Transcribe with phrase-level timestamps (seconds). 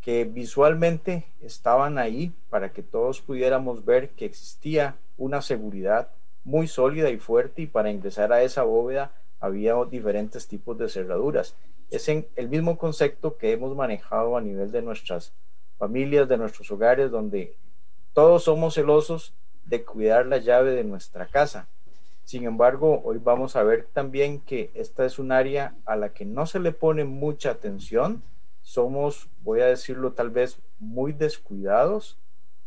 [0.00, 6.10] que visualmente estaban ahí para que todos pudiéramos ver que existía una seguridad
[6.42, 11.54] muy sólida y fuerte y para ingresar a esa bóveda había diferentes tipos de cerraduras.
[11.90, 15.32] Es el mismo concepto que hemos manejado a nivel de nuestras
[15.78, 17.54] familias, de nuestros hogares, donde
[18.12, 19.32] todos somos celosos
[19.64, 21.68] de cuidar la llave de nuestra casa.
[22.24, 26.24] Sin embargo, hoy vamos a ver también que esta es un área a la que
[26.24, 28.22] no se le pone mucha atención.
[28.60, 32.18] Somos, voy a decirlo tal vez, muy descuidados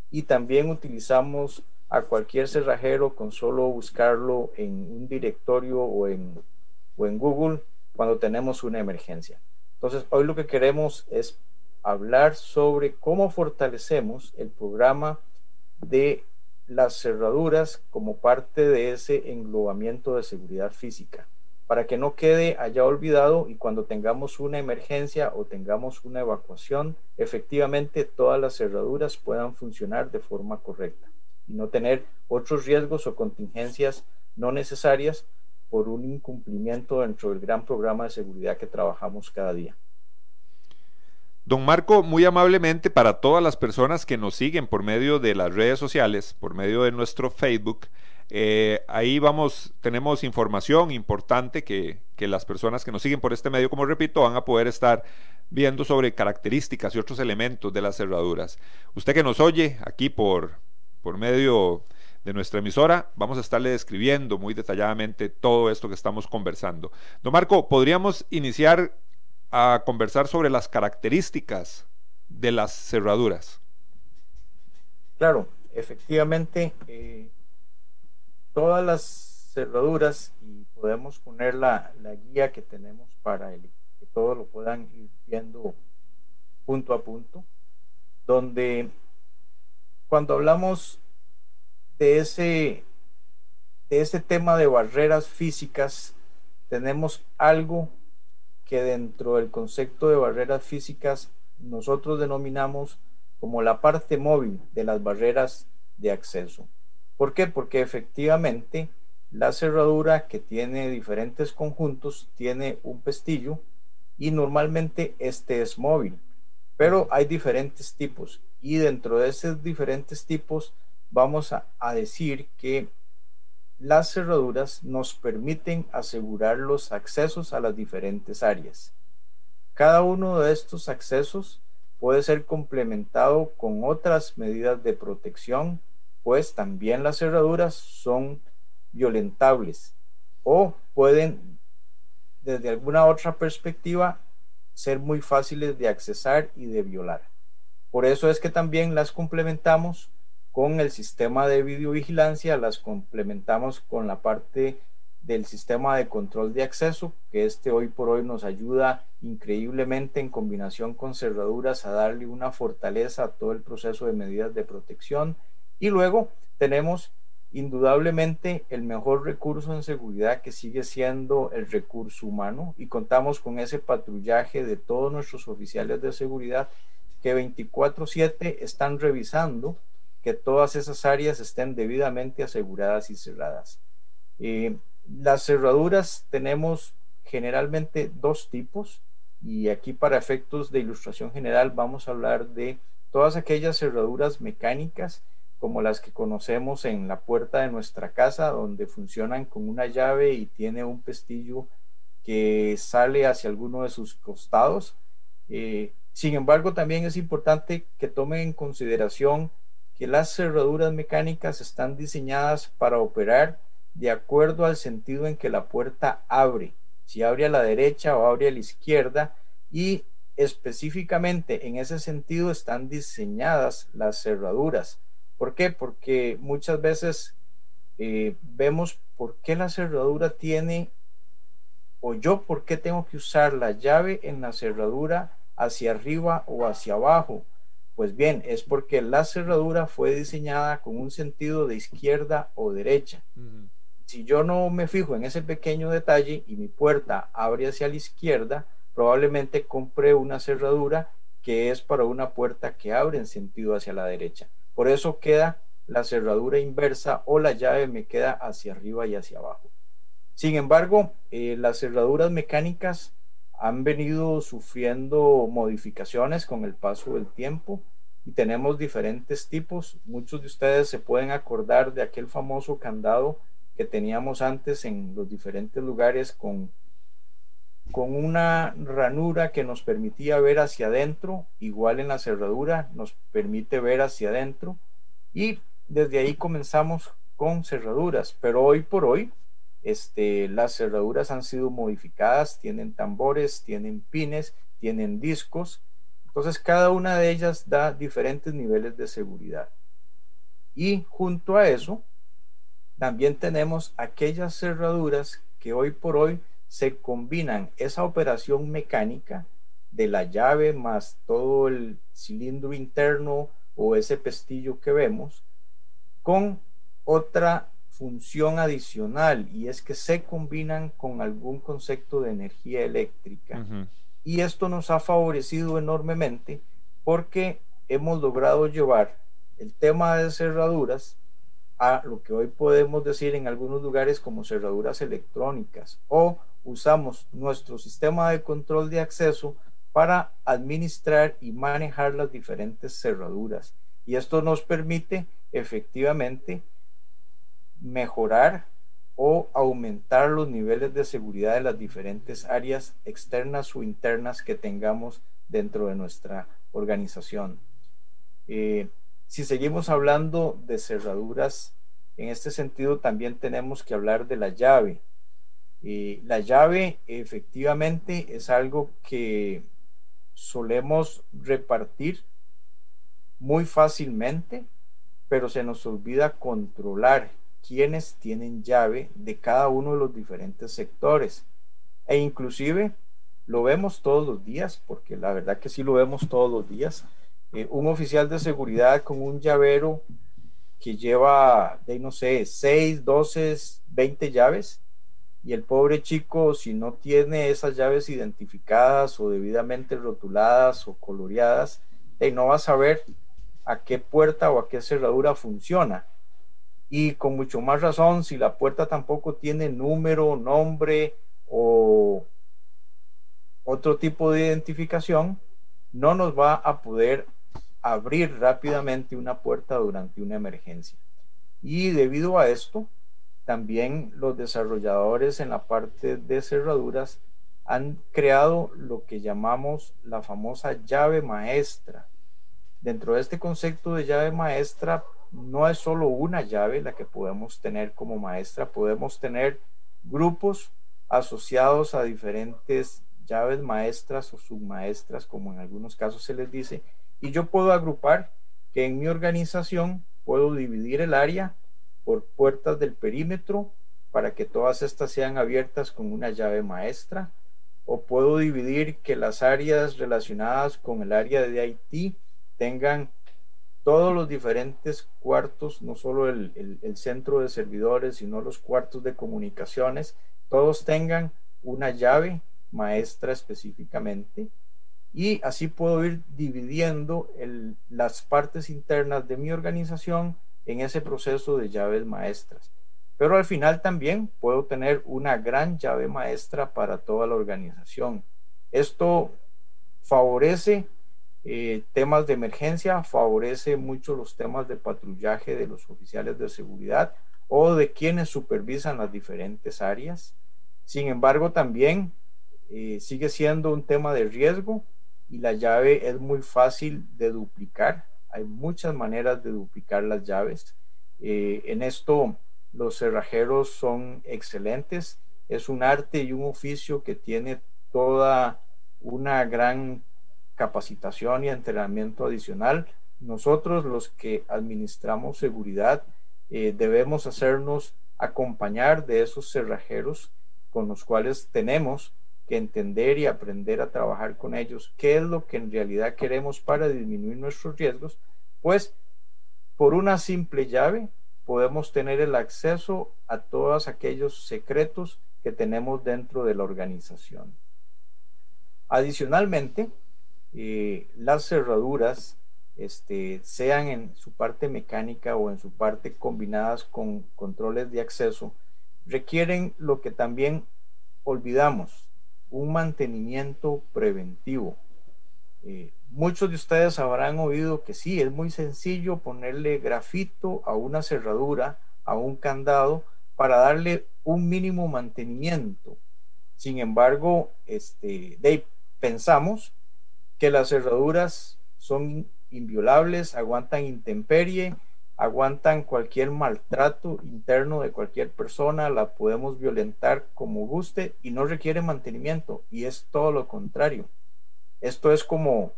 [0.09, 6.41] y también utilizamos a cualquier cerrajero con solo buscarlo en un directorio o en,
[6.97, 7.61] o en Google
[7.95, 9.39] cuando tenemos una emergencia.
[9.75, 11.37] Entonces, hoy lo que queremos es
[11.83, 15.19] hablar sobre cómo fortalecemos el programa
[15.79, 16.23] de
[16.67, 21.27] las cerraduras como parte de ese englobamiento de seguridad física,
[21.67, 26.95] para que no quede allá olvidado y cuando tengamos una emergencia o tengamos una evacuación,
[27.17, 31.07] efectivamente todas las cerraduras puedan funcionar de forma correcta
[31.47, 34.05] y no tener otros riesgos o contingencias
[34.35, 35.25] no necesarias
[35.69, 39.75] por un incumplimiento dentro del gran programa de seguridad que trabajamos cada día.
[41.45, 45.53] Don Marco, muy amablemente para todas las personas que nos siguen por medio de las
[45.53, 47.87] redes sociales, por medio de nuestro Facebook,
[48.33, 53.49] Eh, ahí vamos, tenemos información importante que, que las personas que nos siguen por este
[53.49, 55.03] medio, como repito, van a poder estar
[55.49, 58.57] viendo sobre características y otros elementos de las cerraduras.
[58.95, 60.59] Usted que nos oye aquí por,
[61.01, 61.83] por medio
[62.23, 66.93] de nuestra emisora, vamos a estarle describiendo muy detalladamente todo esto que estamos conversando.
[67.23, 68.93] Don Marco, ¿podríamos iniciar
[69.51, 71.85] a conversar sobre las características
[72.29, 73.59] de las cerraduras?
[75.17, 77.29] Claro, efectivamente, eh,
[78.53, 79.03] todas las
[79.53, 83.61] cerraduras, y podemos poner la, la guía que tenemos para el,
[83.99, 85.75] que todos lo puedan ir viendo
[86.65, 87.43] punto a punto,
[88.25, 88.89] donde
[90.07, 90.99] cuando hablamos
[91.99, 92.83] de ese,
[93.89, 96.15] de ese tema de barreras físicas,
[96.69, 97.89] tenemos algo
[98.71, 101.29] que dentro del concepto de barreras físicas
[101.59, 102.99] nosotros denominamos
[103.41, 106.69] como la parte móvil de las barreras de acceso.
[107.17, 107.47] ¿Por qué?
[107.47, 108.87] Porque efectivamente
[109.29, 113.59] la cerradura que tiene diferentes conjuntos tiene un pestillo
[114.17, 116.17] y normalmente este es móvil,
[116.77, 120.73] pero hay diferentes tipos y dentro de esos diferentes tipos
[121.09, 122.87] vamos a, decir que
[123.81, 128.93] las cerraduras nos permiten asegurar los accesos a las diferentes áreas.
[129.73, 131.61] Cada uno de estos accesos
[131.99, 135.79] puede ser complementado con otras medidas de protección,
[136.21, 138.39] pues también las cerraduras son
[138.91, 139.95] violentables
[140.43, 141.57] o pueden
[142.41, 144.19] desde alguna otra perspectiva
[144.75, 147.21] ser muy fáciles de accesar y de violar.
[147.89, 150.11] Por eso es que también las complementamos
[150.51, 154.77] con el sistema de videovigilancia, las complementamos con la parte
[155.21, 160.29] del sistema de control de acceso, que este hoy por hoy nos ayuda increíblemente en
[160.29, 165.37] combinación con cerraduras a darle una fortaleza a todo el proceso de medidas de protección.
[165.79, 167.11] Y luego tenemos
[167.53, 173.59] indudablemente el mejor recurso en seguridad que sigue siendo el recurso humano y contamos con
[173.59, 176.69] ese patrullaje de todos nuestros oficiales de seguridad
[177.21, 179.77] que 24/7 están revisando
[180.21, 183.79] que todas esas áreas estén debidamente aseguradas y cerradas.
[184.39, 184.77] Eh,
[185.07, 186.93] las cerraduras tenemos
[187.25, 189.01] generalmente dos tipos
[189.43, 192.77] y aquí para efectos de ilustración general vamos a hablar de
[193.11, 195.23] todas aquellas cerraduras mecánicas
[195.59, 200.33] como las que conocemos en la puerta de nuestra casa donde funcionan con una llave
[200.33, 201.67] y tiene un pestillo
[202.23, 204.95] que sale hacia alguno de sus costados.
[205.49, 209.51] Eh, sin embargo, también es importante que tomen en consideración
[210.01, 213.59] que las cerraduras mecánicas están diseñadas para operar
[213.93, 216.73] de acuerdo al sentido en que la puerta abre,
[217.05, 219.35] si abre a la derecha o abre a la izquierda
[219.71, 220.03] y
[220.37, 224.97] específicamente en ese sentido están diseñadas las cerraduras.
[225.37, 225.69] ¿Por qué?
[225.69, 227.35] Porque muchas veces
[227.99, 230.89] eh, vemos por qué la cerradura tiene
[231.99, 236.65] o yo por qué tengo que usar la llave en la cerradura hacia arriba o
[236.65, 237.45] hacia abajo
[237.95, 243.23] pues bien, es porque la cerradura fue diseñada con un sentido de izquierda o derecha.
[244.05, 247.95] Si yo no me fijo en ese pequeño detalle y mi puerta abre hacia la
[247.95, 251.11] izquierda, probablemente compré una cerradura
[251.41, 254.47] que es para una puerta que abre en sentido hacia la derecha.
[254.75, 259.39] Por eso queda la cerradura inversa o la llave me queda hacia arriba y hacia
[259.39, 259.69] abajo.
[260.35, 263.13] Sin embargo, eh, las cerraduras mecánicas
[263.61, 267.79] han venido sufriendo modificaciones con el paso del tiempo
[268.25, 269.99] y tenemos diferentes tipos.
[270.05, 273.37] Muchos de ustedes se pueden acordar de aquel famoso candado
[273.77, 276.71] que teníamos antes en los diferentes lugares con,
[277.91, 283.79] con una ranura que nos permitía ver hacia adentro, igual en la cerradura nos permite
[283.79, 284.79] ver hacia adentro
[285.35, 289.31] y desde ahí comenzamos con cerraduras, pero hoy por hoy
[289.83, 295.81] este, las cerraduras han sido modificadas, tienen tambores, tienen pines, tienen discos.
[296.27, 299.69] Entonces cada una de ellas da diferentes niveles de seguridad.
[300.75, 302.03] Y junto a eso,
[302.97, 309.45] también tenemos aquellas cerraduras que hoy por hoy se combinan esa operación mecánica
[309.91, 315.43] de la llave más todo el cilindro interno o ese pestillo que vemos
[316.21, 316.59] con
[317.03, 317.70] otra
[318.01, 323.63] función adicional y es que se combinan con algún concepto de energía eléctrica.
[324.23, 326.61] Y esto nos ha favorecido enormemente
[327.03, 329.17] porque hemos logrado llevar
[329.59, 331.15] el tema de cerraduras
[331.77, 337.77] a lo que hoy podemos decir en algunos lugares como cerraduras electrónicas o usamos nuestro
[337.77, 339.55] sistema de control de acceso
[339.91, 343.75] para administrar y manejar las diferentes cerraduras.
[344.07, 346.63] Y esto nos permite efectivamente
[347.81, 348.65] mejorar
[349.15, 355.21] o aumentar los niveles de seguridad de las diferentes áreas externas o internas que tengamos
[355.49, 357.59] dentro de nuestra organización.
[358.47, 358.87] Eh,
[359.27, 361.73] si seguimos hablando de cerraduras,
[362.17, 365.01] en este sentido también tenemos que hablar de la llave.
[365.83, 369.63] Eh, la llave efectivamente es algo que
[370.33, 372.23] solemos repartir
[373.39, 374.65] muy fácilmente,
[375.29, 377.31] pero se nos olvida controlar
[377.67, 381.45] quiénes tienen llave de cada uno de los diferentes sectores.
[382.07, 382.91] E inclusive
[383.47, 387.05] lo vemos todos los días, porque la verdad que sí lo vemos todos los días.
[387.53, 390.01] Eh, un oficial de seguridad con un llavero
[390.79, 394.81] que lleva, de no sé, 6, 12, 20 llaves,
[395.43, 401.81] y el pobre chico, si no tiene esas llaves identificadas o debidamente rotuladas o coloreadas,
[402.33, 403.03] no va a saber
[403.65, 406.05] a qué puerta o a qué cerradura funciona.
[406.93, 411.15] Y con mucho más razón, si la puerta tampoco tiene número, nombre
[411.47, 412.25] o
[413.63, 415.39] otro tipo de identificación,
[415.93, 417.27] no nos va a poder
[417.81, 420.99] abrir rápidamente una puerta durante una emergencia.
[421.61, 422.87] Y debido a esto,
[423.45, 427.21] también los desarrolladores en la parte de cerraduras
[427.63, 432.09] han creado lo que llamamos la famosa llave maestra.
[432.81, 437.59] Dentro de este concepto de llave maestra, no es solo una llave la que podemos
[437.59, 439.59] tener como maestra, podemos tener
[440.03, 440.71] grupos
[441.09, 446.81] asociados a diferentes llaves maestras o submaestras, como en algunos casos se les dice,
[447.21, 448.31] y yo puedo agrupar
[448.73, 451.55] que en mi organización puedo dividir el área
[452.03, 453.71] por puertas del perímetro
[454.11, 457.31] para que todas estas sean abiertas con una llave maestra
[457.85, 462.15] o puedo dividir que las áreas relacionadas con el área de IT
[462.57, 463.09] tengan
[463.83, 469.15] todos los diferentes cuartos, no solo el, el, centro de servidores, sino los cuartos de
[469.15, 470.15] comunicaciones,
[470.49, 471.31] todos tengan
[471.63, 474.49] una llave maestra específicamente
[475.13, 477.29] y así puedo ir dividiendo
[477.89, 482.71] las partes internas de mi organización en ese proceso de llaves maestras.
[483.17, 488.23] Pero al final también puedo tener una gran llave maestra para toda la organización.
[488.71, 489.31] Esto
[490.01, 490.87] favorece
[491.43, 497.15] eh, temas de emergencia, favorece mucho los temas de patrullaje de los oficiales de seguridad
[497.47, 500.35] o de quienes supervisan las diferentes áreas.
[500.85, 502.11] Sin embargo, también
[502.69, 504.83] eh, sigue siendo un tema de riesgo
[505.29, 508.05] y la llave es muy fácil de duplicar.
[508.29, 510.75] Hay muchas maneras de duplicar las llaves.
[511.19, 512.37] Eh, en esto
[512.71, 515.19] los cerrajeros son excelentes.
[515.49, 518.61] Es un arte y un oficio que tiene toda
[519.01, 520.03] una gran
[520.61, 522.87] capacitación y entrenamiento adicional.
[523.19, 526.03] Nosotros los que administramos seguridad
[526.51, 530.31] eh, debemos hacernos acompañar de esos cerrajeros
[530.69, 532.13] con los cuales tenemos
[532.55, 536.87] entender y aprender a trabajar con ellos, qué es lo que en realidad queremos para
[536.87, 538.17] disminuir nuestros riesgos,
[538.61, 538.93] pues
[539.77, 541.09] por una simple llave
[541.45, 547.55] podemos tener el acceso a todos aquellos secretos que tenemos dentro de la organización.
[548.89, 549.89] Adicionalmente,
[550.53, 552.37] eh, las cerraduras,
[552.77, 558.53] este, sean en su parte mecánica o en su parte combinadas con controles de acceso,
[559.05, 560.65] requieren lo que también
[561.23, 562.09] olvidamos,
[562.49, 564.75] un mantenimiento preventivo.
[565.63, 571.01] Eh, muchos de ustedes habrán oído que sí, es muy sencillo ponerle grafito a una
[571.01, 573.03] cerradura, a un candado,
[573.35, 575.97] para darle un mínimo mantenimiento.
[576.55, 578.37] Sin embargo, este,
[578.99, 579.73] pensamos
[580.41, 584.73] que las cerraduras son inviolables, aguantan intemperie,
[585.15, 591.83] aguantan cualquier maltrato interno de cualquier persona, la podemos violentar como guste y no requiere
[591.83, 592.63] mantenimiento.
[592.71, 594.05] Y es todo lo contrario.
[594.81, 595.73] Esto es como,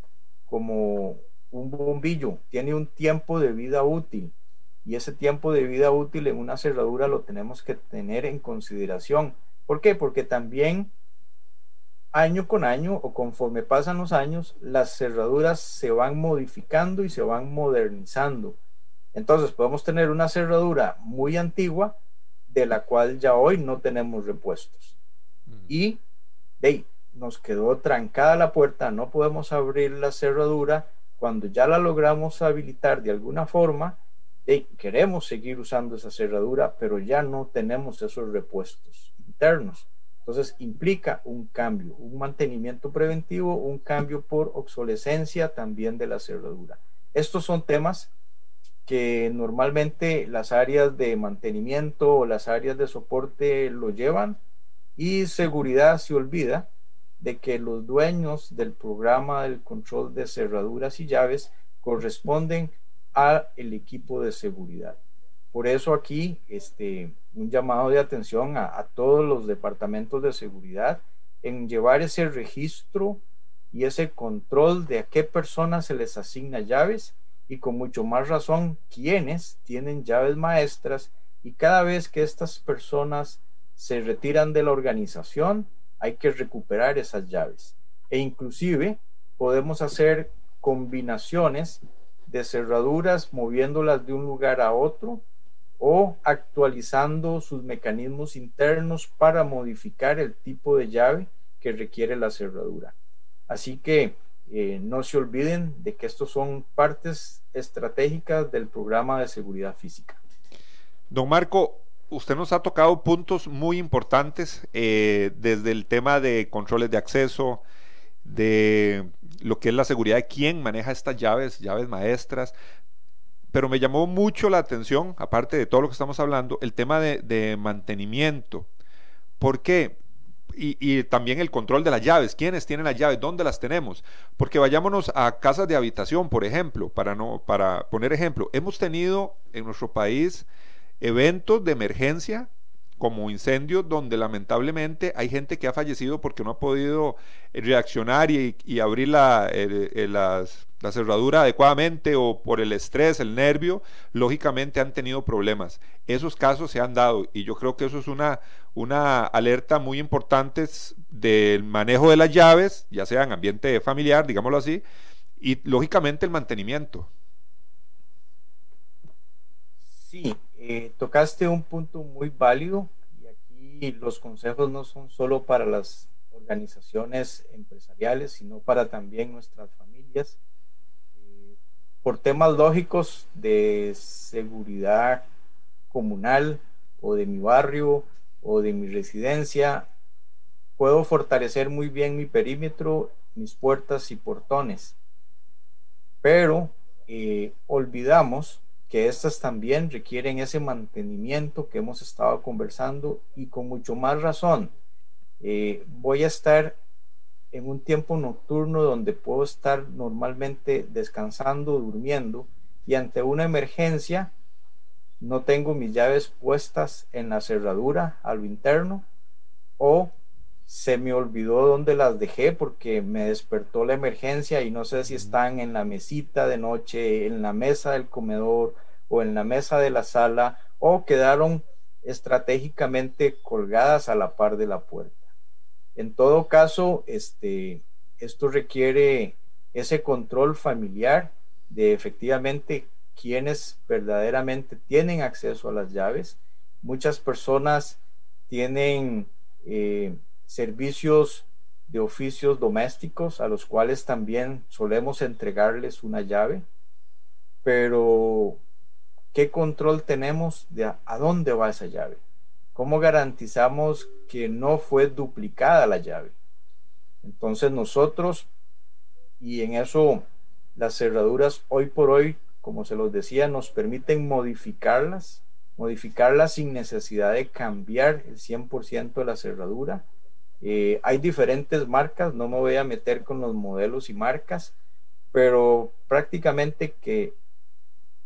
[0.45, 1.17] como
[1.51, 4.31] un bombillo, tiene un tiempo de vida útil.
[4.85, 9.33] Y ese tiempo de vida útil en una cerradura lo tenemos que tener en consideración.
[9.65, 9.93] ¿Por qué?
[9.93, 10.89] Porque también
[12.13, 17.21] año con año o conforme pasan los años, las cerraduras se van modificando y se
[17.21, 18.55] van modernizando
[19.13, 21.97] entonces podemos tener una cerradura muy antigua
[22.47, 24.97] de la cual ya hoy no tenemos repuestos.
[25.67, 25.99] Y
[26.59, 30.87] de nos quedó trancada la puerta, no podemos abrir la cerradura.
[31.19, 33.99] Cuando ya la logramos habilitar de alguna forma,
[34.77, 39.87] queremos seguir usando esa cerradura, pero ya no tenemos esos repuestos internos.
[40.25, 46.79] Entonces implica un cambio, un mantenimiento preventivo, un cambio por obsolescencia también de la cerradura.
[47.13, 48.09] Estos son temas
[48.85, 54.37] que normalmente las áreas de mantenimiento o las áreas de soporte lo llevan
[54.95, 56.69] y seguridad se olvida
[57.19, 61.51] de que los dueños del programa del control de cerraduras y llaves
[61.81, 62.71] corresponden
[63.13, 64.97] al equipo de seguridad.
[65.53, 70.99] Por eso aquí este, un llamado de atención a, a todos los departamentos de seguridad
[71.43, 73.19] en llevar ese registro
[73.71, 77.13] y ese control de a qué personas se les asigna llaves
[77.47, 81.11] y con mucho más razón quiénes tienen llaves maestras
[81.43, 83.39] y cada vez que estas personas
[83.75, 85.67] se retiran de la organización
[85.99, 87.75] hay que recuperar esas llaves.
[88.09, 88.97] E inclusive
[89.37, 90.31] podemos hacer
[90.61, 91.81] combinaciones
[92.27, 95.21] de cerraduras moviéndolas de un lugar a otro
[95.79, 101.27] o actualizando sus mecanismos internos para modificar el tipo de llave
[101.59, 102.93] que requiere la cerradura.
[103.47, 104.15] Así que
[104.51, 110.19] eh, no se olviden de que estos son partes estratégicas del programa de seguridad física.
[111.09, 116.91] Don Marco, usted nos ha tocado puntos muy importantes eh, desde el tema de controles
[116.91, 117.61] de acceso,
[118.23, 119.09] de
[119.41, 122.53] lo que es la seguridad de quién maneja estas llaves, llaves maestras,
[123.53, 126.99] pero me llamó mucho la atención, aparte de todo lo que estamos hablando, el tema
[126.99, 128.65] de, mantenimiento.
[129.37, 129.99] ¿Por qué?
[130.55, 132.35] Y, también el control de las llaves.
[132.35, 133.19] ¿Quiénes tienen las llaves?
[133.19, 134.03] ¿Dónde las tenemos?
[134.37, 138.49] Porque vayámonos a casas de habitación, por ejemplo, para, no, para poner ejemplo.
[138.53, 140.47] Hemos tenido en nuestro país
[140.99, 142.49] eventos de emergencia
[142.97, 147.17] como incendios donde lamentablemente hay gente que ha fallecido porque no ha podido
[147.53, 149.51] reaccionar y, abrir la,
[150.07, 155.79] las la cerradura adecuadamente o por el estrés, el nervio, lógicamente han tenido problemas.
[156.07, 158.41] Esos casos se han dado y yo creo que eso es una,
[158.73, 160.67] una alerta muy importante
[161.09, 164.83] del manejo de las llaves, ya sea en ambiente familiar, digámoslo así,
[165.39, 167.07] y lógicamente el mantenimiento.
[170.09, 172.89] Sí, eh, tocaste un punto muy válido
[173.21, 179.71] y aquí los consejos no son solo para las organizaciones empresariales, sino para también nuestras
[179.75, 180.37] familias
[182.03, 185.23] por temas lógicos de seguridad
[185.89, 186.59] comunal
[187.01, 188.03] o de mi barrio
[188.41, 189.87] o de mi residencia,
[190.77, 194.95] puedo fortalecer muy bien mi perímetro, mis puertas y portones.
[196.21, 196.69] Pero
[197.07, 203.95] eh, olvidamos que estas también requieren ese mantenimiento que hemos estado conversando y con mucho
[203.95, 204.69] más razón.
[205.41, 206.75] Eh, voy a estar
[207.53, 212.47] en un tiempo nocturno donde puedo estar normalmente descansando, durmiendo
[212.85, 214.31] y ante una emergencia
[215.19, 219.05] no tengo mis llaves puestas en la cerradura a lo interno
[219.77, 220.09] o
[220.65, 225.13] se me olvidó dónde las dejé porque me despertó la emergencia y no sé si
[225.13, 228.73] están en la mesita de noche, en la mesa del comedor
[229.09, 231.63] o en la mesa de la sala o quedaron
[232.01, 235.22] estratégicamente colgadas a la par de la puerta.
[235.95, 237.81] En todo caso, este,
[238.19, 239.35] esto requiere
[239.73, 241.31] ese control familiar
[241.69, 242.87] de efectivamente
[243.19, 246.37] quienes verdaderamente tienen acceso a las llaves.
[246.81, 247.99] Muchas personas
[248.49, 249.27] tienen
[249.65, 251.45] eh, servicios
[251.87, 256.63] de oficios domésticos a los cuales también solemos entregarles una llave,
[257.63, 258.57] pero
[259.31, 262.17] ¿qué control tenemos de a dónde va esa llave?
[262.73, 266.31] ¿Cómo garantizamos que no fue duplicada la llave?
[267.23, 268.47] Entonces nosotros,
[269.39, 270.23] y en eso
[270.75, 275.43] las cerraduras hoy por hoy, como se los decía, nos permiten modificarlas,
[275.77, 280.03] modificarlas sin necesidad de cambiar el 100% de la cerradura.
[280.61, 284.73] Eh, hay diferentes marcas, no me voy a meter con los modelos y marcas,
[285.31, 287.33] pero prácticamente que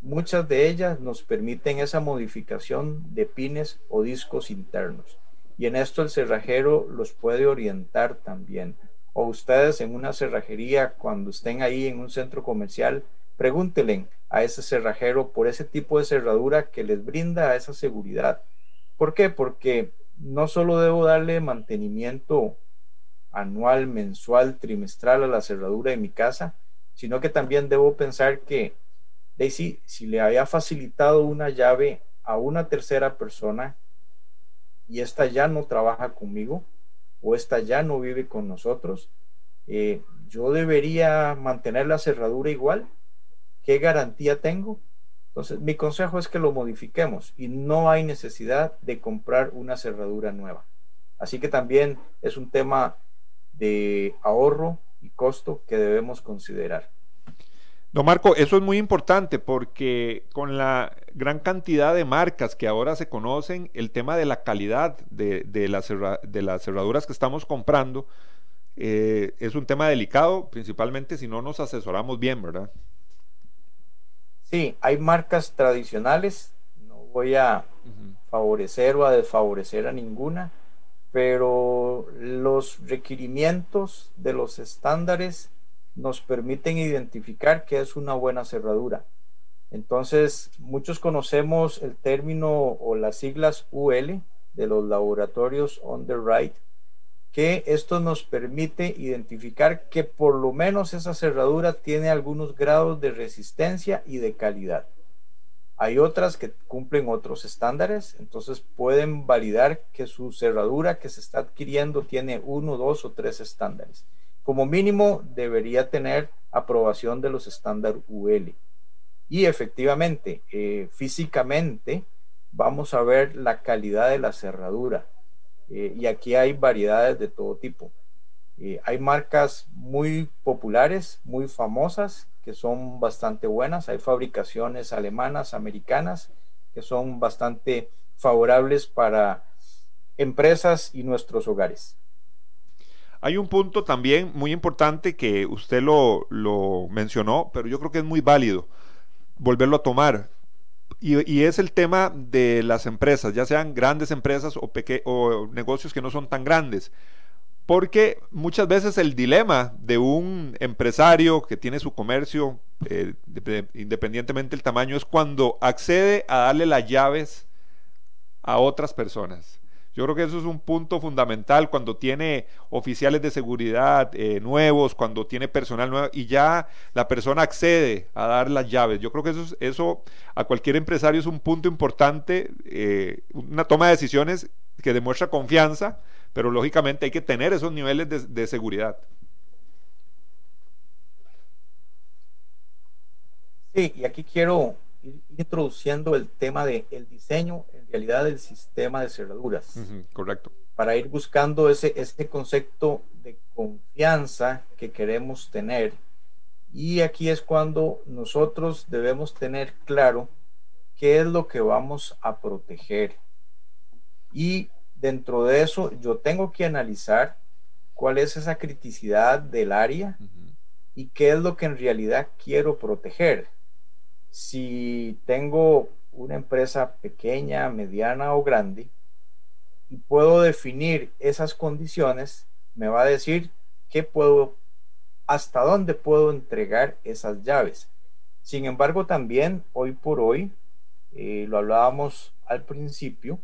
[0.00, 5.18] Muchas de ellas nos permiten esa modificación de pines o discos internos.
[5.58, 8.76] Y en esto el cerrajero los puede orientar también.
[9.12, 13.02] O ustedes en una cerrajería, cuando estén ahí en un centro comercial,
[13.36, 18.42] pregúntenle a ese cerrajero por ese tipo de cerradura que les brinda esa seguridad.
[18.96, 19.30] ¿Por qué?
[19.30, 22.56] Porque no solo debo darle mantenimiento
[23.32, 26.54] anual, mensual, trimestral a la cerradura de mi casa,
[26.94, 28.74] sino que también debo pensar que
[29.38, 33.76] Daisy, si le había facilitado una llave a una tercera persona
[34.88, 36.64] y esta ya no trabaja conmigo
[37.22, 39.10] o esta ya no vive con nosotros,
[39.68, 42.88] eh, yo debería mantener la cerradura igual.
[43.62, 44.80] ¿Qué garantía tengo?
[45.28, 50.32] Entonces, mi consejo es que lo modifiquemos y no hay necesidad de comprar una cerradura
[50.32, 50.64] nueva.
[51.18, 52.96] Así que también es un tema
[53.52, 56.90] de ahorro y costo que debemos considerar.
[57.92, 62.94] Don Marco, eso es muy importante porque con la gran cantidad de marcas que ahora
[62.96, 65.86] se conocen, el tema de la calidad de, de, las
[66.62, 68.06] cerraduras que estamos comprando
[68.76, 72.70] eh, es un tema delicado, principalmente si no nos asesoramos bien, ¿verdad?
[74.44, 76.52] Sí, hay marcas tradicionales,
[76.86, 77.64] no voy a
[78.30, 80.52] favorecer o a desfavorecer a ninguna,
[81.10, 85.50] pero los requerimientos de los estándares
[85.98, 89.04] nos permiten identificar qué es una buena cerradura.
[89.70, 94.22] Entonces, muchos conocemos el término o las siglas UL
[94.54, 96.56] de los laboratorios Underwrite,
[97.32, 103.10] que esto nos permite identificar que por lo menos esa cerradura tiene algunos grados de
[103.10, 104.86] resistencia y de calidad.
[105.76, 111.40] Hay otras que cumplen otros estándares, entonces pueden validar que su cerradura que se está
[111.40, 114.04] adquiriendo tiene uno, dos o tres estándares
[114.48, 118.54] como mínimo debería tener aprobación de los estándares UL.
[119.28, 122.06] Y efectivamente, eh, físicamente
[122.50, 125.04] vamos a ver la calidad de la cerradura.
[125.68, 127.92] Eh, y aquí hay variedades de todo tipo.
[128.56, 133.90] Eh, hay marcas muy populares, muy famosas, que son bastante buenas.
[133.90, 136.30] Hay fabricaciones alemanas, americanas,
[136.72, 139.44] que son bastante favorables para
[140.16, 141.98] empresas y nuestros hogares.
[143.20, 146.26] Hay un punto también muy importante que usted lo,
[146.90, 148.68] mencionó, pero yo creo que es muy válido
[149.36, 150.30] volverlo a tomar.
[151.00, 154.72] Y, es el tema de las empresas, ya sean grandes empresas o,
[155.04, 156.90] o negocios que no son tan grandes.
[157.66, 163.12] Porque muchas veces el dilema de un empresario que tiene su comercio, eh,
[163.74, 167.46] independientemente del tamaño, es cuando accede a darle las llaves
[168.42, 169.60] a otras personas.
[169.98, 174.94] Yo creo que eso es un punto fundamental cuando tiene oficiales de seguridad eh, nuevos,
[174.94, 179.00] cuando tiene personal nuevo y ya la persona accede a dar las llaves.
[179.00, 180.04] Yo creo que eso, eso
[180.36, 184.48] a cualquier empresario es un punto importante, eh, una toma de decisiones
[184.80, 185.98] que demuestra confianza,
[186.32, 188.98] pero lógicamente hay que tener esos niveles de, seguridad.
[193.74, 199.78] Sí, y aquí quiero ir introduciendo el tema del diseño, realidad del sistema de cerraduras.
[200.12, 200.52] correcto.
[200.74, 205.92] Para ir buscando ese, ese concepto de confianza que queremos tener.
[206.72, 210.28] Y aquí es cuando nosotros debemos tener claro
[210.96, 213.16] qué es lo que vamos a proteger.
[214.32, 217.38] Y dentro de eso yo tengo que analizar
[217.94, 220.18] cuál es esa criticidad del área
[220.94, 223.48] y qué es lo que en realidad quiero proteger.
[224.30, 228.88] Si tengo una empresa pequeña, mediana o grande
[229.88, 233.50] y puedo definir esas condiciones, me va a decir
[233.88, 234.54] qué puedo,
[235.26, 237.88] hasta dónde puedo entregar esas llaves.
[238.42, 240.52] Sin embargo, también hoy por hoy,
[241.14, 243.38] eh, lo hablábamos al principio,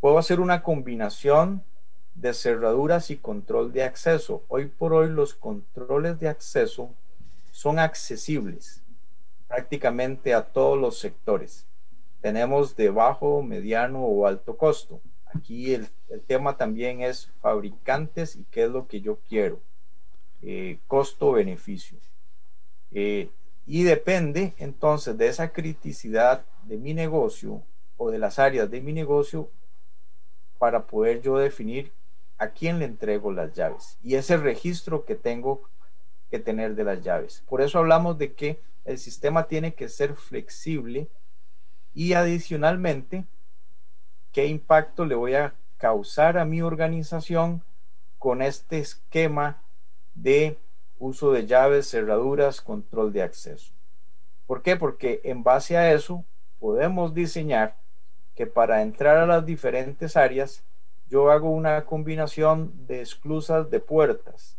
[0.00, 1.62] puedo hacer una combinación
[2.14, 4.42] de cerraduras y control de acceso.
[4.48, 6.90] Hoy por hoy los controles de acceso
[7.50, 8.81] son accesibles
[9.52, 11.66] prácticamente a todos los sectores
[12.22, 15.02] tenemos de bajo, mediano o alto costo.
[15.26, 15.88] Aquí el,
[16.26, 19.60] tema también es fabricantes y qué es lo que yo quiero.
[20.40, 21.98] Eh, costo-beneficio.
[22.92, 23.28] Eh,
[23.66, 27.62] y depende entonces de esa criticidad de mi negocio
[27.96, 29.50] o de las áreas de mi negocio
[30.58, 31.92] para poder yo definir
[32.38, 35.62] a quién le entrego las llaves y ese registro que tengo
[36.30, 37.42] que tener de las llaves.
[37.48, 41.08] Por eso hablamos de que el sistema tiene que ser flexible
[41.94, 43.24] y adicionalmente,
[44.32, 47.62] ¿qué impacto le voy a causar a mi organización
[48.18, 49.62] con este esquema
[50.14, 50.58] de
[50.98, 53.72] uso de llaves, cerraduras, control de acceso?
[54.46, 54.76] ¿Por qué?
[54.76, 56.24] Porque en base a eso
[56.58, 57.76] podemos diseñar
[58.34, 60.64] que para entrar a las diferentes áreas
[61.08, 64.56] yo hago una combinación de esclusas de puertas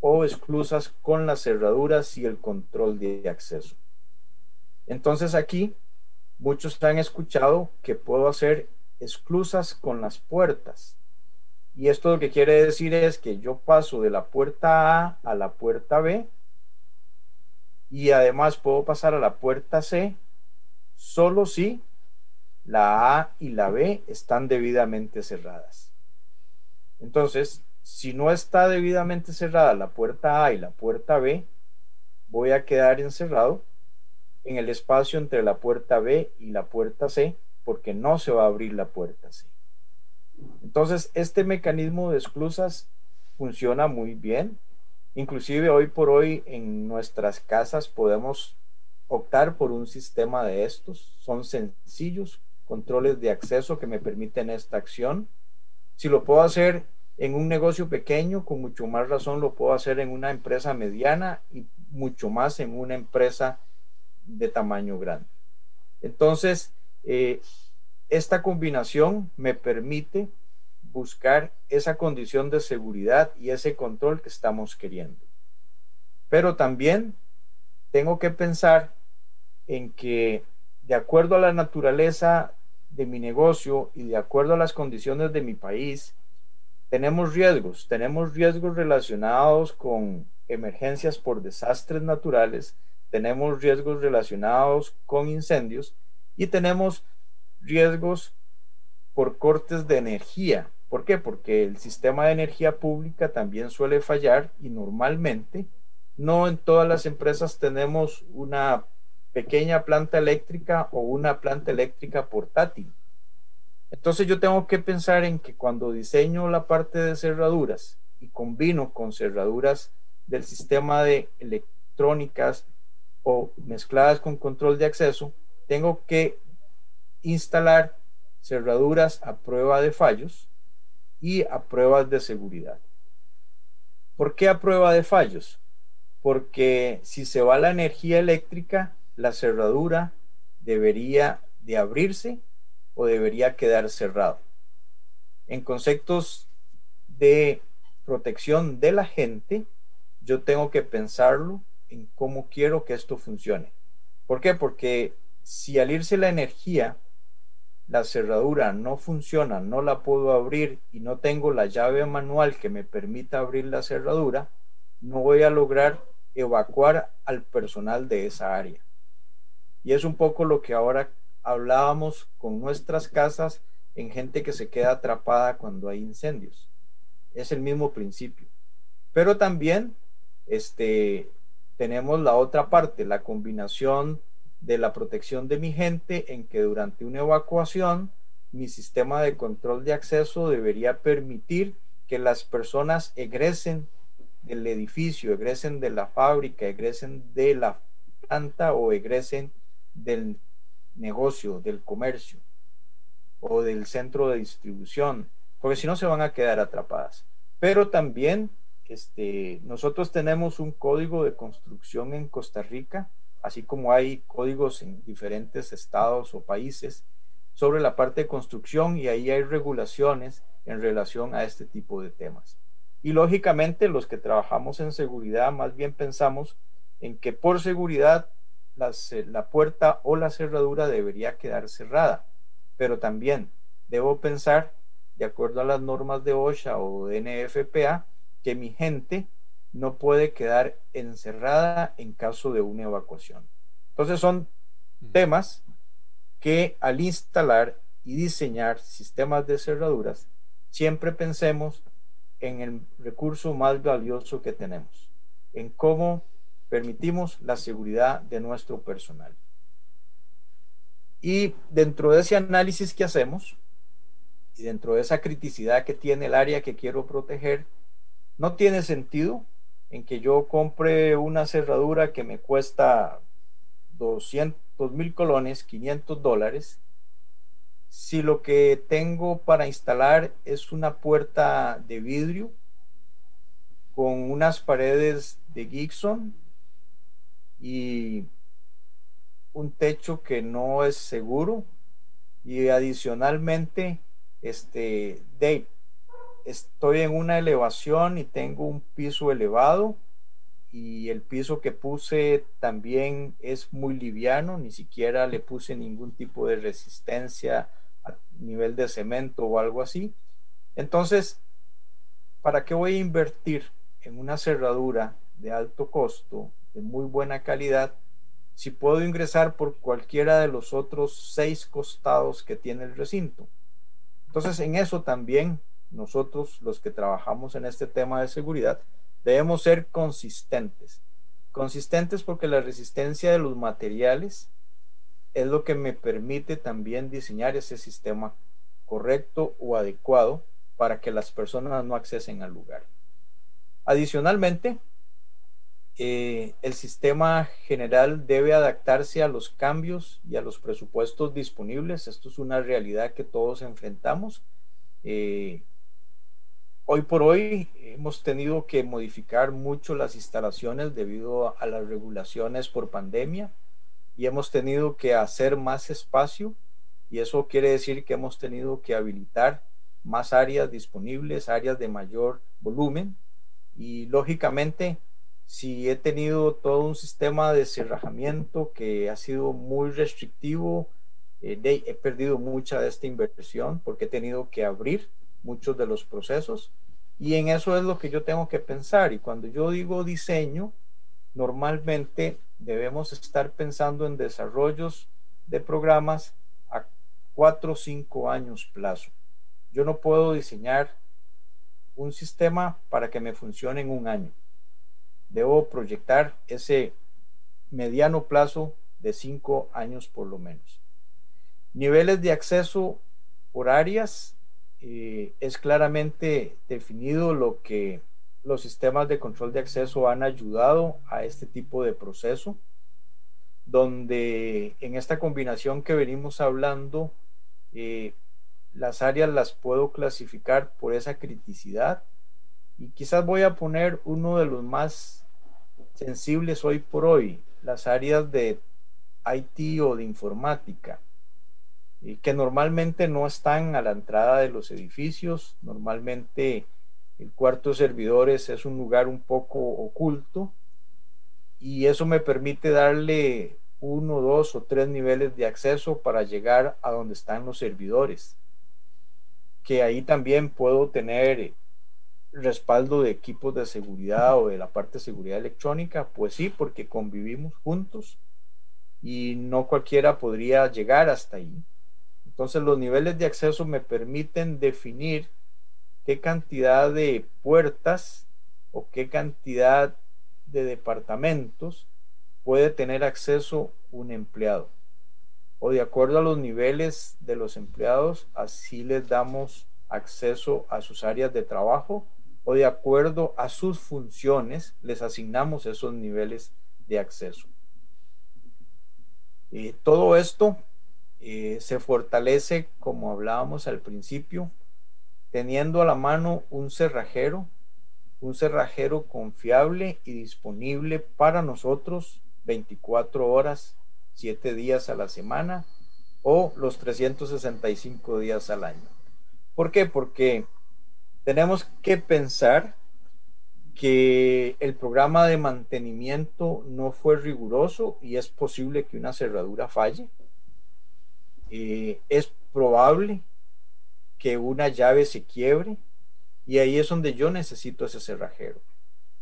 [0.00, 3.76] o esclusas con las cerraduras y el control de acceso.
[4.86, 5.74] Entonces aquí
[6.38, 8.68] Muchos han escuchado que puedo hacer
[9.00, 10.96] esclusas con las puertas.
[11.74, 15.34] Y esto lo que quiere decir es que yo paso de la puerta A a
[15.34, 16.28] la puerta B
[17.90, 20.14] y además puedo pasar a la puerta C
[20.94, 21.82] solo si
[22.64, 25.90] la A y la B están debidamente cerradas.
[27.00, 31.46] Entonces, si no está debidamente cerrada la puerta A y la puerta B,
[32.28, 33.62] voy a quedar encerrado
[34.44, 38.44] en el espacio entre la puerta B y la puerta C, porque no se va
[38.44, 39.46] a abrir la puerta C.
[40.62, 42.88] Entonces, este mecanismo de esclusas
[43.38, 44.58] funciona muy bien.
[45.14, 48.54] Inclusive hoy por hoy en nuestras casas podemos
[49.08, 51.16] optar por un sistema de estos.
[51.20, 55.26] Son sencillos, controles de acceso que me permiten esta acción.
[55.96, 56.84] Si lo puedo hacer
[57.18, 61.40] en un negocio pequeño, con mucho más razón lo puedo hacer en una empresa mediana
[61.52, 63.58] y mucho más en una empresa
[64.24, 65.26] de tamaño grande.
[66.00, 67.40] Entonces, eh,
[68.08, 70.28] esta combinación me permite
[70.92, 75.18] buscar esa condición de seguridad y ese control que estamos queriendo.
[76.28, 77.14] Pero también
[77.90, 78.94] tengo que pensar
[79.66, 80.44] en que
[80.82, 82.52] de acuerdo a la naturaleza
[82.90, 86.14] de mi negocio y de acuerdo a las condiciones de mi país,
[86.88, 87.86] tenemos riesgos.
[87.88, 92.76] Tenemos riesgos relacionados con emergencias por desastres naturales,
[93.10, 95.94] tenemos riesgos relacionados con incendios
[96.36, 97.04] y tenemos
[97.60, 98.34] riesgos
[99.14, 100.70] por cortes de energía.
[100.88, 101.18] ¿Por qué?
[101.18, 105.66] Porque el sistema de energía pública también suele fallar y normalmente
[106.16, 108.84] no en todas las empresas tenemos una
[109.32, 112.92] pequeña planta eléctrica o una planta eléctrica portátil.
[113.90, 118.92] Entonces yo tengo que pensar en que cuando diseño la parte de cerraduras y combino
[118.92, 119.90] con cerraduras
[120.26, 122.66] del sistema de electrónicas
[123.22, 125.32] o mezcladas con control de acceso,
[125.66, 126.38] tengo que
[127.22, 127.96] instalar
[128.42, 130.48] cerraduras a prueba de fallos
[131.20, 132.78] y a pruebas de seguridad.
[134.16, 135.60] ¿Por qué a prueba de fallos?
[136.22, 140.12] Porque si se va la energía eléctrica, la cerradura
[140.60, 142.38] debería de abrirse
[143.00, 144.40] o debería quedar cerrado.
[145.46, 146.48] En conceptos
[147.06, 147.62] de
[148.04, 149.66] protección de la gente,
[150.20, 153.70] yo tengo que pensarlo en cómo quiero que esto funcione.
[154.26, 154.56] ¿Por qué?
[154.56, 156.96] Porque si al irse la energía,
[157.86, 162.68] la cerradura no funciona, no la puedo abrir y no tengo la llave manual que
[162.68, 164.48] me permita abrir la cerradura,
[165.00, 166.02] no voy a lograr
[166.34, 168.80] evacuar al personal de esa área.
[169.84, 171.10] Y es un poco lo que ahora
[171.42, 173.60] hablábamos con nuestras casas
[173.94, 176.68] en gente que se queda atrapada cuando hay incendios.
[177.34, 178.46] Es el mismo principio.
[179.12, 179.96] Pero también
[180.46, 181.30] este,
[181.76, 184.20] tenemos la otra parte, la combinación
[184.60, 188.10] de la protección de mi gente en que durante una evacuación
[188.50, 193.86] mi sistema de control de acceso debería permitir que las personas egresen
[194.42, 197.80] del edificio, egresen de la fábrica, egresen de la
[198.26, 199.52] planta o egresen
[199.94, 200.38] del
[200.98, 202.40] negocio, del comercio
[203.40, 205.28] o del centro de distribución,
[205.60, 207.24] porque si no se van a quedar atrapadas.
[207.60, 208.50] Pero también
[208.88, 213.10] este, nosotros tenemos un código de construcción en Costa Rica,
[213.42, 217.04] así como hay códigos en diferentes estados o países
[217.54, 222.10] sobre la parte de construcción y ahí hay regulaciones en relación a este tipo de
[222.10, 222.56] temas.
[223.02, 226.56] Y lógicamente los que trabajamos en seguridad más bien pensamos
[227.00, 228.30] en que por seguridad
[228.78, 232.24] la, puerta o la cerradura debería quedar cerrada.
[232.76, 233.50] Pero también
[233.88, 234.72] debo pensar,
[235.16, 238.06] de acuerdo a las normas de OSHA o de NFPA,
[238.42, 239.26] que mi gente
[239.72, 243.46] no puede quedar encerrada en caso de una evacuación.
[243.90, 244.48] Entonces son
[245.12, 245.64] temas
[246.40, 250.28] que al instalar y diseñar sistemas de cerraduras,
[250.70, 251.82] siempre pensemos
[252.40, 255.10] en el recurso más valioso que tenemos,
[255.52, 256.22] en cómo
[256.68, 259.34] permitimos la seguridad de nuestro personal.
[261.20, 263.56] Y dentro de ese análisis que hacemos,
[264.56, 267.64] y dentro de esa criticidad que tiene el área que quiero proteger,
[268.36, 269.44] no tiene sentido
[269.90, 273.20] en que yo compre una cerradura que me cuesta
[273.98, 276.78] 200 mil colones, 500 dólares,
[277.88, 282.52] si lo que tengo para instalar es una puerta de vidrio
[283.94, 286.34] con unas paredes de Gibson
[287.60, 288.24] y
[289.52, 291.64] un techo que no es seguro.
[292.44, 294.00] Y adicionalmente
[294.42, 295.66] este de,
[296.44, 299.96] estoy en una elevación y tengo un piso elevado.
[300.70, 306.46] Y el piso que puse también es muy liviano, ni siquiera le puse ningún tipo
[306.46, 307.70] de resistencia
[308.04, 310.12] a nivel de cemento o algo así.
[310.76, 311.40] Entonces,
[312.42, 313.64] ¿para qué voy a invertir
[314.02, 317.94] en una cerradura de alto costo muy buena calidad
[318.54, 323.46] si puedo ingresar por cualquiera de los otros seis costados que tiene el recinto.
[324.26, 325.60] Entonces, en eso también
[325.90, 328.80] nosotros, los que trabajamos en este tema de seguridad,
[329.24, 331.00] debemos ser consistentes.
[331.52, 334.48] Consistentes porque la resistencia de los materiales
[335.34, 338.34] es lo que me permite también diseñar ese sistema
[338.86, 340.42] correcto o adecuado
[340.76, 342.84] para que las personas no accesen al lugar.
[343.84, 344.78] Adicionalmente,
[346.00, 352.06] eh, el sistema general debe adaptarse a los cambios y a los presupuestos disponibles.
[352.06, 354.42] Esto es una realidad que todos enfrentamos.
[355.02, 355.62] Eh,
[356.84, 362.90] hoy por hoy hemos tenido que modificar mucho las instalaciones debido a las regulaciones por
[362.90, 363.50] pandemia
[364.16, 366.54] y hemos tenido que hacer más espacio
[367.10, 369.64] y eso quiere decir que hemos tenido que habilitar
[370.04, 373.16] más áreas disponibles, áreas de mayor volumen
[373.76, 374.98] y lógicamente
[375.48, 380.90] si he tenido todo un sistema de cerrajamiento que ha sido muy restrictivo,
[381.40, 385.08] eh, he perdido mucha de esta inversión porque he tenido que abrir
[385.42, 386.70] muchos de los procesos
[387.18, 390.74] y en eso es lo que yo tengo que pensar y cuando yo digo diseño,
[391.32, 395.08] normalmente debemos estar pensando en desarrollos
[395.46, 396.34] de programas
[396.68, 396.84] a
[397.34, 399.10] cuatro o cinco años plazo.
[399.72, 400.94] Yo no puedo diseñar
[401.96, 404.30] un sistema para que me funcione en un año.
[405.28, 406.92] Debo proyectar ese
[407.70, 410.80] mediano plazo de cinco años por lo menos.
[411.74, 412.98] Niveles de acceso
[413.52, 414.34] por áreas.
[414.80, 418.00] Eh, es claramente definido lo que
[418.44, 422.56] los sistemas de control de acceso han ayudado a este tipo de proceso,
[423.66, 427.12] donde en esta combinación que venimos hablando,
[427.72, 428.14] eh,
[428.72, 432.04] las áreas las puedo clasificar por esa criticidad
[432.78, 435.24] y quizás voy a poner uno de los más
[435.94, 438.60] sensibles hoy por hoy, las áreas de
[439.26, 441.00] IT o de informática,
[442.00, 446.66] y que normalmente no están a la entrada de los edificios, normalmente
[447.18, 450.52] el cuarto de servidores es un lugar un poco oculto
[451.58, 456.92] y eso me permite darle uno, dos o tres niveles de acceso para llegar a
[456.92, 458.36] donde están los servidores.
[459.64, 461.52] Que ahí también puedo tener
[462.32, 466.08] respaldo de equipos de seguridad o de la parte de seguridad electrónica.
[466.08, 468.18] Pues sí, porque convivimos juntos
[469.02, 471.62] y no cualquiera podría llegar hasta ahí.
[472.26, 475.28] Entonces los niveles de acceso me permiten definir
[476.04, 478.26] qué cantidad de puertas
[478.72, 479.96] o qué cantidad
[480.46, 481.86] de departamentos
[482.44, 484.68] puede tener acceso un empleado.
[485.58, 491.04] O de acuerdo a los niveles de los empleados, así les damos acceso a sus
[491.04, 492.06] áreas de trabajo
[492.50, 496.50] o de acuerdo a sus funciones, les asignamos esos niveles
[496.86, 497.46] de acceso.
[499.50, 500.56] y todo esto
[501.20, 504.50] eh, se fortalece, como hablábamos al principio,
[505.30, 507.46] teniendo a la mano un cerrajero,
[508.22, 513.76] un cerrajero confiable y disponible para nosotros 24 horas,
[514.14, 515.66] 7 días a la semana
[516.22, 518.88] o los 365 días al año.
[519.54, 519.84] ¿Por qué?
[519.84, 520.46] Porque
[521.28, 522.74] tenemos que pensar
[523.74, 530.08] que el programa de mantenimiento no fue riguroso y es posible que una cerradura falle.
[531.50, 533.20] Eh, es probable
[534.16, 535.76] que una llave se quiebre
[536.46, 538.62] y ahí es donde yo necesito ese cerrajero.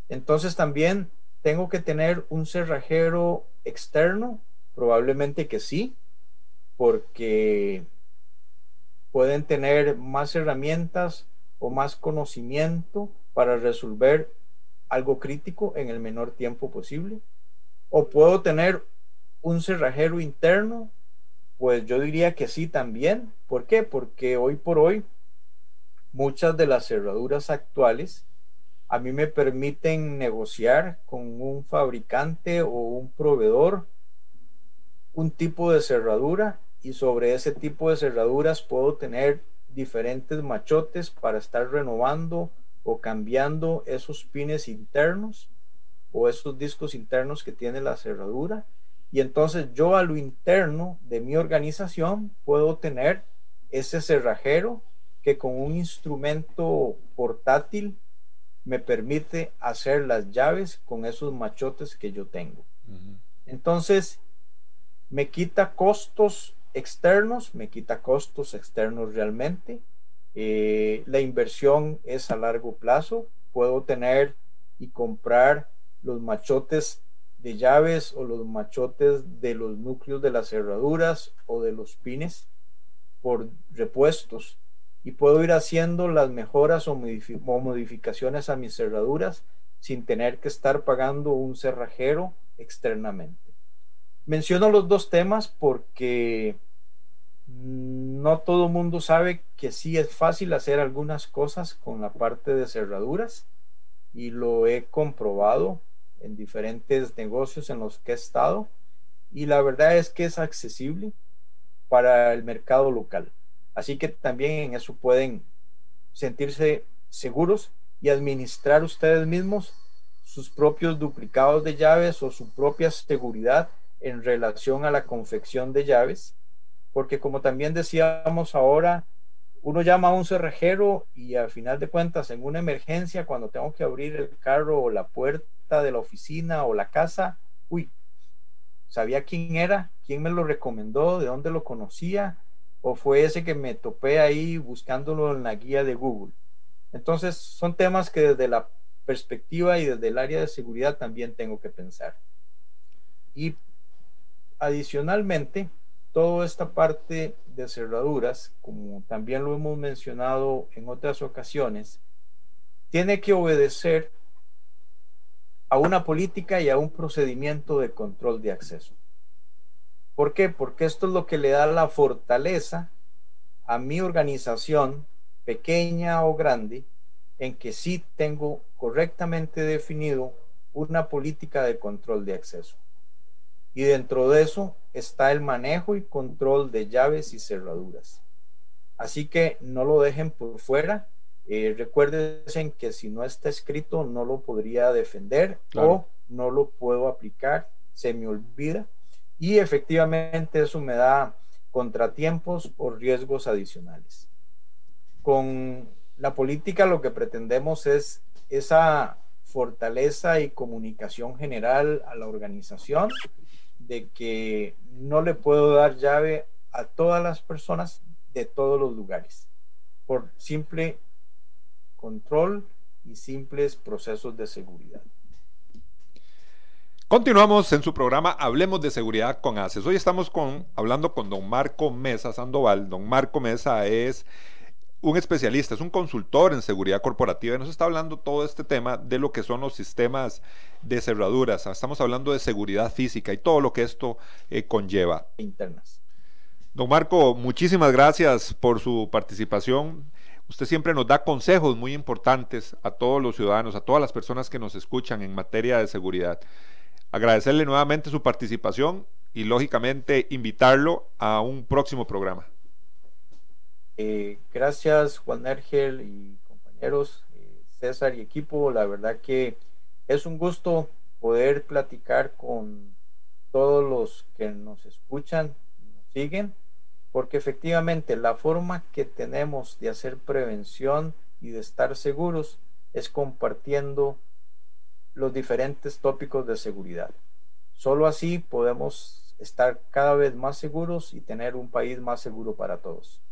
[0.09, 1.11] Entonces también
[1.43, 4.39] tengo que tener un cerrajero externo,
[4.77, 5.97] probablemente que sí,
[6.77, 7.83] porque
[9.11, 11.27] pueden tener más herramientas
[11.59, 14.33] o más conocimiento para resolver
[14.89, 17.21] algo crítico en el menor tiempo posible.
[17.91, 18.85] O puedo tener
[19.43, 20.91] un cerrajero interno
[21.59, 23.33] pues yo diría que sí también.
[23.47, 23.83] ¿Por qué?
[23.83, 25.05] Porque hoy por hoy
[26.13, 28.25] muchas de las cerraduras actuales
[28.89, 33.87] a mí me permiten negociar con un fabricante o un proveedor
[35.13, 39.43] un tipo de cerradura y sobre ese tipo de cerraduras puedo tener
[39.77, 42.51] diferentes machotes para estar renovando
[42.83, 45.49] o cambiando esos pines internos
[46.11, 48.67] o esos discos internos que tiene la cerradura
[49.13, 53.23] y entonces yo a lo interno de mi organización puedo tener
[53.71, 54.83] ese cerrajero
[55.23, 57.97] que con un instrumento portátil
[58.65, 62.65] me permite hacer las llaves con esos machotes que yo tengo.
[63.47, 64.19] Entonces,
[65.09, 69.81] me quita costos externos, me quita costos externos realmente.
[70.35, 73.27] Eh, la inversión es a largo plazo.
[73.53, 74.35] Puedo tener
[74.79, 75.71] y comprar
[76.03, 77.01] los machotes
[77.39, 82.49] de llaves o los machotes de los núcleos de las cerraduras o de los pines
[83.23, 84.59] por repuestos
[85.05, 89.45] y puedo ir haciendo las mejoras o, modificaciones a mis cerraduras
[89.81, 93.53] sin tener que estar pagando un cerrajero externamente.
[94.27, 96.57] Menciono los dos temas porque
[97.63, 102.67] no todo mundo sabe que sí es fácil hacer algunas cosas con la parte de
[102.67, 103.47] cerraduras
[104.13, 105.81] y lo he comprobado
[106.21, 108.69] en diferentes negocios en los que he estado
[109.33, 111.13] y la verdad es que es accesible
[111.89, 113.31] para el mercado local.
[113.75, 115.43] Así que también en eso pueden
[116.13, 119.75] sentirse seguros y administrar ustedes mismos
[120.25, 123.69] sus propios duplicados de llaves o su propia seguridad
[124.01, 126.35] en relación a la confección de llaves,
[126.97, 129.05] porque como también decíamos ahora,
[129.61, 133.75] uno llama a un cerrajero y al final de cuentas en una emergencia, cuando tengo
[133.75, 137.39] que abrir el carro o la puerta de la oficina o la casa,
[137.69, 137.91] uy,
[138.89, 142.39] sabía quién era, quién me lo recomendó, de dónde lo conocía,
[142.81, 146.33] o fue ese que me topé ahí buscándolo en la guía de Google.
[146.95, 148.71] Entonces, son temas que desde la
[149.05, 152.17] perspectiva y desde el área de seguridad también tengo que pensar.
[153.35, 153.55] Y
[154.59, 155.69] adicionalmente,
[156.17, 162.01] toda esta parte de cerraduras, como también lo hemos mencionado en otras ocasiones,
[162.89, 164.11] tiene que obedecer
[165.69, 168.95] a una política y a un procedimiento de control de acceso.
[170.15, 170.49] ¿Por qué?
[170.49, 172.91] Porque esto es lo que le da la fortaleza
[173.67, 175.05] a mi organización,
[175.45, 176.87] pequeña o grande,
[177.39, 180.33] en que sí tengo correctamente definido
[180.73, 182.79] una política de control de acceso.
[183.77, 188.23] Y dentro de eso está el manejo y control de llaves y cerraduras.
[188.97, 191.09] Así que no lo dejen por fuera.
[191.47, 197.07] Eh, recuerden que si no está escrito no lo podría defender o no lo puedo
[197.07, 198.87] aplicar, se me olvida.
[199.39, 201.37] Y efectivamente eso me da
[201.71, 204.27] contratiempos o riesgos adicionales.
[205.21, 213.11] Con la política lo que pretendemos es esa fortaleza y comunicación general a la organización
[213.87, 218.03] de que no le puedo dar llave a todas las personas
[218.35, 219.49] de todos los lugares
[220.07, 220.99] por simple
[221.97, 222.67] control
[223.05, 225.03] y simples procesos de seguridad.
[227.09, 229.87] Continuamos en su programa Hablemos de Seguridad con ACES.
[229.87, 232.91] Hoy estamos con, hablando con don Marco Mesa Sandoval.
[232.91, 234.27] Don Marco Mesa es
[235.11, 238.97] un especialista, es un consultor en seguridad corporativa y nos está hablando todo este tema
[238.97, 240.43] de lo que son los sistemas
[240.83, 241.65] de cerraduras.
[241.67, 244.19] Estamos hablando de seguridad física y todo lo que esto
[244.51, 245.29] eh, conlleva.
[245.37, 246.01] Internas.
[246.75, 250.11] Don Marco, muchísimas gracias por su participación.
[250.49, 254.51] Usted siempre nos da consejos muy importantes a todos los ciudadanos, a todas las personas
[254.51, 256.41] que nos escuchan en materia de seguridad.
[257.13, 262.47] Agradecerle nuevamente su participación y lógicamente invitarlo a un próximo programa.
[263.99, 268.71] Eh, gracias Juan Ergel y compañeros, eh, César y equipo.
[268.71, 269.57] La verdad que
[270.07, 272.95] es un gusto poder platicar con
[273.53, 275.55] todos los que nos escuchan
[275.95, 276.55] nos siguen,
[277.11, 282.59] porque efectivamente la forma que tenemos de hacer prevención y de estar seguros
[282.93, 284.19] es compartiendo
[285.15, 287.11] los diferentes tópicos de seguridad.
[287.73, 292.77] Solo así podemos estar cada vez más seguros y tener un país más seguro para
[292.79, 293.23] todos.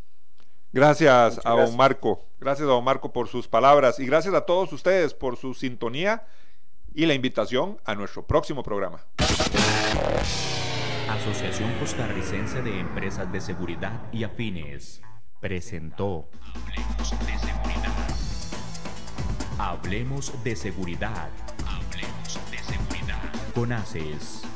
[0.74, 4.72] Gracias a don Marco, gracias a don Marco por sus palabras y gracias a todos
[4.72, 6.24] ustedes por su sintonía
[6.92, 8.98] y la invitación a nuestro próximo programa.
[11.08, 15.00] Asociación Costarricense de Empresas de Seguridad y Afines
[15.38, 17.94] presentó Hablemos de Seguridad.
[19.60, 21.28] Hablemos de Seguridad.
[21.68, 23.22] Hablemos de Seguridad.
[23.54, 24.53] Con ACES.